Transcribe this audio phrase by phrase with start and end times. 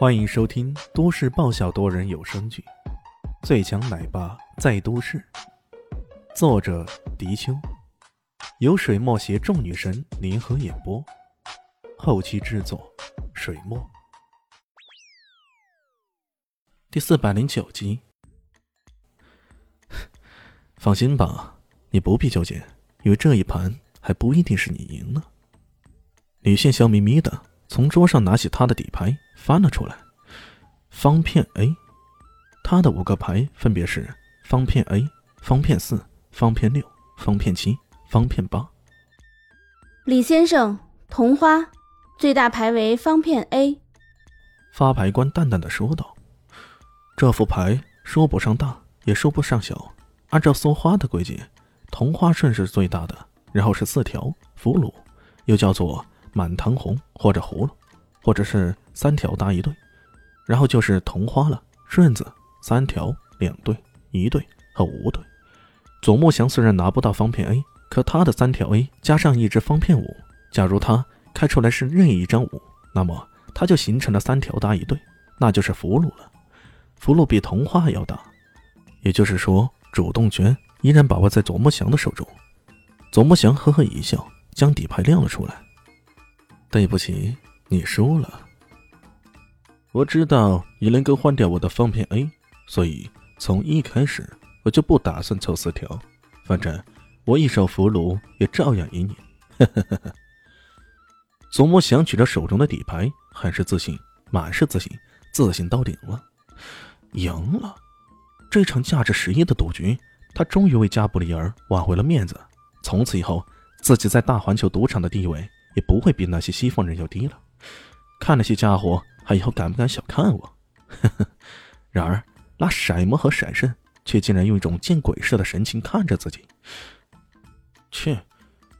[0.00, 2.64] 欢迎收听都市爆笑多人有声剧
[3.46, 5.18] 《最强奶爸在都市》，
[6.34, 6.86] 作者：
[7.18, 7.52] 迪秋，
[8.60, 11.04] 由水墨携众女神联合演播，
[11.98, 12.90] 后期制作：
[13.34, 13.78] 水墨。
[16.90, 18.00] 第四百零九集。
[20.80, 21.58] 放心吧，
[21.90, 22.54] 你不必纠结，
[23.02, 25.22] 因为这一盘还不一定是你赢呢。
[26.40, 27.42] 李现笑眯眯的。
[27.72, 29.96] 从桌上拿起他的底牌翻了出来，
[30.90, 31.74] 方片 A，
[32.62, 34.06] 他的五个牌分别是
[34.44, 35.08] 方片 A、
[35.40, 37.74] 方片四、方片六、方片七、
[38.10, 38.68] 方片八。
[40.04, 40.78] 李先生，
[41.08, 41.66] 同花，
[42.18, 43.80] 最大牌为方片 A。
[44.74, 46.14] 发牌官淡淡的说道
[47.16, 49.94] ：“这副牌说不上大，也说不上小。
[50.28, 51.42] 按照梭花的规矩，
[51.90, 53.16] 同花顺是最大的，
[53.52, 54.92] 然后是四条俘虏，
[55.46, 57.70] 又叫做。”满堂红或者葫芦，
[58.22, 59.74] 或者是三条搭一对，
[60.46, 61.62] 然后就是同花了。
[61.86, 62.24] 顺子
[62.62, 63.76] 三条两对
[64.12, 64.40] 一对
[64.72, 65.20] 和五对。
[66.02, 70.06] 左木祥虽然拿不到方片 A，可他的三条 A 加上一只方片五，
[70.52, 72.62] 假如他开出来是任意一张五，
[72.94, 74.96] 那么他就形成了三条搭一对，
[75.38, 76.30] 那就是俘虏了。
[76.94, 78.20] 俘虏比同花还要大，
[79.02, 82.24] 也就是说主动权依然把握在左木祥的手中。
[83.10, 85.54] 左木祥呵呵一笑，将底牌亮了出来。
[86.70, 87.36] 对不起，
[87.72, 88.48] 你输了。
[89.92, 92.28] 我知道你能够换掉我的方片 A，
[92.66, 94.28] 所以从一开始
[94.64, 95.96] 我就不打算凑四条。
[96.44, 96.82] 反正
[97.24, 99.16] 我一手俘虏也照样赢你。
[101.52, 103.96] 祖母想举着手中的底牌，很是自信，
[104.32, 104.90] 满是自信，
[105.32, 106.20] 自信到顶了。
[107.12, 107.76] 赢了，
[108.50, 109.96] 这场价值十亿的赌局，
[110.34, 112.38] 他终于为加布里尔挽回了面子。
[112.82, 113.46] 从此以后，
[113.80, 115.48] 自己在大环球赌场的地位。
[115.74, 117.38] 也不会比那些西方人要低了。
[118.30, 120.56] 看那些家伙还以后敢不敢小看我？
[121.90, 122.22] 然而
[122.58, 126.44] 那色魔和闪圣却竟然用一种见鬼似的神情看着自己。
[127.90, 128.24] 切，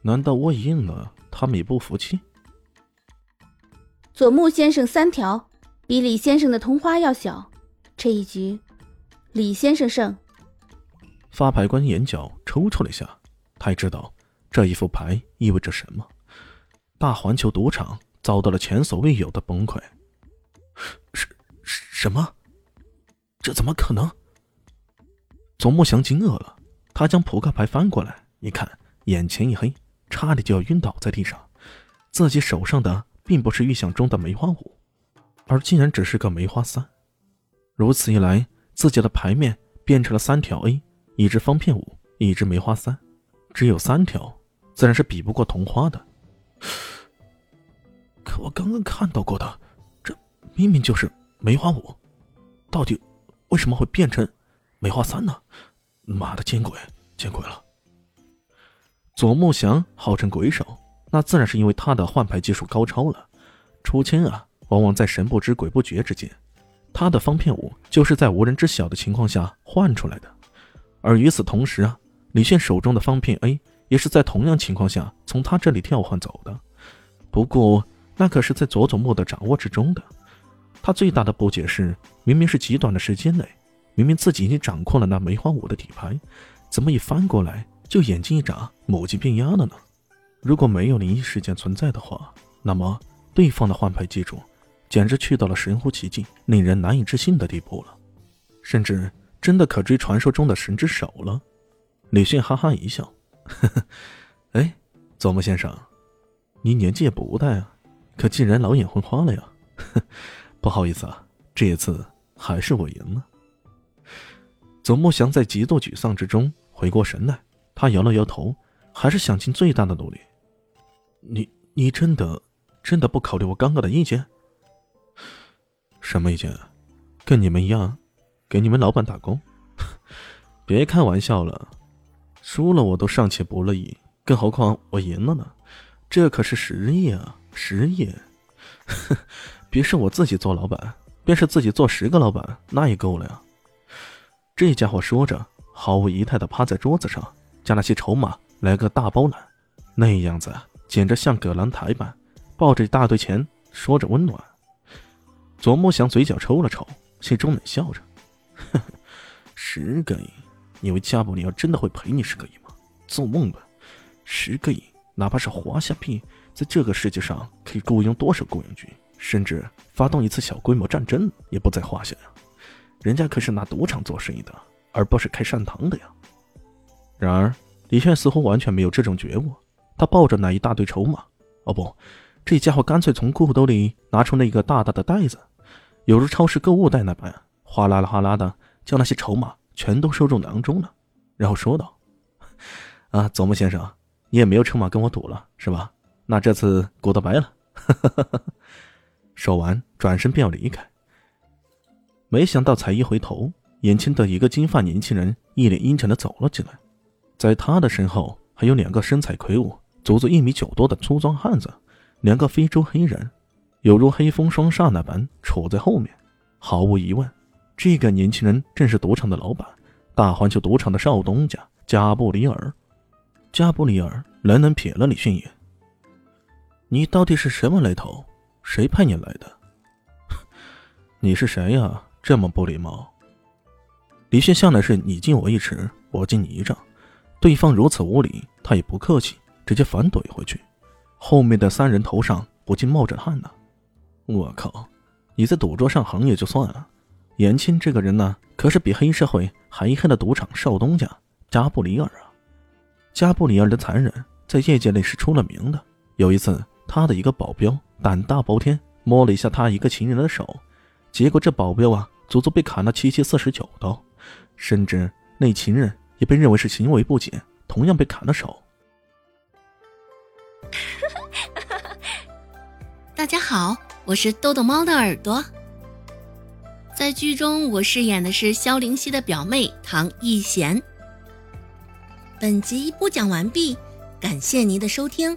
[0.02, 2.20] 难道我赢了，他们也不服气？
[4.14, 5.50] 佐木先生三条，
[5.84, 7.50] 比李先生的同花要小。
[7.97, 8.56] 这一局，
[9.32, 10.16] 李先生胜。
[11.32, 13.19] 发牌官眼角抽搐了一下，
[13.58, 14.14] 他也知道
[14.48, 16.06] 这一副牌意味着什么。
[16.98, 19.81] 大环球赌场遭到了前所未有的崩溃。
[21.12, 21.28] 什
[21.62, 22.34] 什么？
[23.41, 24.10] 这怎么可能？
[25.58, 26.56] 左木祥惊愕了，
[26.94, 29.72] 他将扑克牌翻过来一看，眼前一黑，
[30.09, 31.38] 差点就要晕倒在地上。
[32.10, 34.78] 自己手上的并不是预想中的梅花五，
[35.47, 36.84] 而竟然只是个梅花三。
[37.75, 40.82] 如此一来，自己的牌面变成了三条 A，
[41.16, 42.98] 一只方片五，一只梅花三，
[43.54, 44.34] 只有三条，
[44.75, 46.06] 自然是比不过同花的。
[48.30, 49.60] 可我刚刚看到过的，
[50.04, 50.16] 这
[50.54, 51.10] 明明就是
[51.41, 51.92] 梅花五，
[52.70, 52.96] 到底
[53.48, 54.26] 为什么会变成
[54.78, 55.36] 梅花三呢？
[56.04, 56.78] 妈的，见鬼，
[57.16, 57.60] 见鬼了！
[59.16, 60.64] 左木祥号称鬼手，
[61.10, 63.26] 那自然是因为他的换牌技术高超了。
[63.82, 66.30] 出千啊，往往在神不知鬼不觉之间。
[66.92, 70.32] 他的方片五就是在无人知晓的情况下换出来的，
[71.00, 71.98] 而与此同时啊，
[72.30, 76.56] 李炫手中的方片 A 也是在同样情况下从他这里调换走的。
[77.32, 77.84] 不过。
[78.20, 80.03] 那可是在佐佐木的掌握之中的。
[80.82, 83.48] 他最大的不解是，明明是极短的时间内，
[83.94, 86.20] 明明自己已经掌控了那梅花五的底牌，
[86.69, 89.72] 怎么一翻过来就眼睛一眨，母鸡变鸭了呢？
[90.42, 92.30] 如果没有灵异事件存在的话，
[92.62, 93.00] 那么
[93.32, 94.38] 对方的换牌技术
[94.91, 97.94] 简直去到了神乎其技、令人难以置信的地步了，
[98.62, 99.10] 甚至
[99.41, 101.41] 真的可追传说中的神之手了。
[102.10, 103.10] 李迅哈哈一笑
[103.48, 103.82] ：“呵呵，
[104.53, 104.75] 哎，
[105.19, 105.75] 佐木先生，
[106.60, 107.66] 你年纪也不大呀。”
[108.16, 109.44] 可竟然老眼昏花了呀！
[110.60, 112.04] 不好意思啊，这一次
[112.37, 113.26] 还是我赢了。
[114.82, 117.41] 左木祥在极度沮丧之中回过神来，
[117.75, 118.54] 他摇了摇头，
[118.93, 120.21] 还是想尽最大的努力。
[121.21, 122.41] 你你真的
[122.82, 124.25] 真的不考虑我刚刚的意见？
[126.01, 126.54] 什么意见？
[127.24, 127.97] 跟你们一样，
[128.48, 129.41] 给你们老板打工？
[130.66, 131.68] 别开玩笑了，
[132.42, 135.53] 输了我都尚且不乐意，更何况我赢了呢？
[136.09, 137.40] 这可是实亿啊！
[137.52, 138.12] 十亿，
[139.70, 140.92] 别是我自己做老板，
[141.24, 143.41] 便是自己做十个老板，那也够了呀。
[144.56, 147.26] 这家伙说着，毫无仪态的趴在桌子上，
[147.64, 149.41] 将那些筹码来个大包揽，
[149.94, 150.54] 那样子
[150.88, 152.12] 简直像葛兰台般，
[152.56, 154.42] 抱着一大堆钱，说着温暖。
[155.58, 156.86] 左木祥嘴角抽了抽，
[157.20, 158.00] 心中冷笑着
[159.54, 160.30] ：“十个亿，
[160.80, 162.74] 你以为加布里奥真的会赔你十个亿吗？
[163.06, 163.60] 做梦吧！
[164.24, 164.82] 十个亿，
[165.14, 166.20] 哪怕是华夏币。”
[166.54, 168.88] 在这个世界上可以雇佣多少雇佣军？
[169.18, 169.62] 甚至
[169.92, 172.22] 发动一次小规模战争也不在话下呀。
[173.02, 174.54] 人家可是拿赌场做生意的，
[174.92, 176.04] 而不是开善堂的呀。
[177.18, 177.54] 然而，
[177.91, 179.52] 李炫似乎完全没有这种觉悟。
[179.98, 181.22] 他抱着那一大堆筹码，
[181.64, 181.94] 哦不，
[182.47, 185.38] 这家伙干脆从裤兜里拿出那个大大的袋子，
[186.06, 188.54] 犹如超市购物袋那般，哗啦啦哗啦的
[188.86, 190.91] 将那些筹码全都收入囊中了，
[191.36, 191.94] 然后说道
[193.12, 193.86] ：“啊，佐木先生，
[194.30, 195.92] 你也没有筹码跟我赌了，是吧？
[196.30, 197.53] 那这次赌得白了。”
[199.34, 200.80] 说完，转身便要离开。
[202.28, 206.78] 没想到才一回头，眼前的一个金发年轻人一脸阴沉的走了进来，
[207.36, 209.77] 在他的身后还有两个身材魁梧。
[210.04, 211.68] 足足一米九多的粗壮汉子，
[212.21, 213.28] 两个非洲黑人，
[213.80, 216.09] 犹如黑风双煞那般杵在后面。
[216.59, 217.28] 毫无疑问，
[217.77, 219.66] 这个年轻人正是赌场的老板，
[220.15, 222.72] 大环球赌场的少东家加布里尔。
[223.53, 225.50] 加布里尔冷冷瞥了李迅一眼
[226.92, 228.25] ：“你到底是什么来头？
[228.65, 229.51] 谁派你来的？
[231.21, 232.03] 你是谁呀？
[232.21, 233.09] 这么不礼貌！”
[234.31, 236.77] 李迅向来是你敬我一尺，我敬你一丈，
[237.41, 239.37] 对方如此无礼，他也不客气。
[239.65, 240.60] 直接反怼回去，
[241.16, 243.48] 后面的三人头上不禁冒着汗呢。
[244.27, 244.84] 我靠，
[245.37, 246.84] 你在赌桌上横也就算了，
[247.37, 251.09] 严青这个人呢，可是比黑社会还黑的赌场少东家
[251.51, 252.27] 加布里尔啊！
[253.13, 254.13] 加布里尔的残忍
[254.48, 255.81] 在业界内是出了名的。
[256.16, 256.61] 有一次，
[256.92, 260.59] 他的一个保镖胆大包天，摸了一下他一个情人的手，
[261.12, 264.02] 结果这保镖啊，足足被砍了七七四十九刀，
[264.57, 268.61] 甚至那情人也被认为是行为不检，同样被砍了手。
[273.14, 275.45] 大家好，我是豆豆猫的耳朵。
[276.92, 280.83] 在剧中，我饰演的是萧灵溪的表妹唐艺贤。
[282.40, 283.78] 本集播讲完毕，
[284.19, 285.37] 感谢您的收听。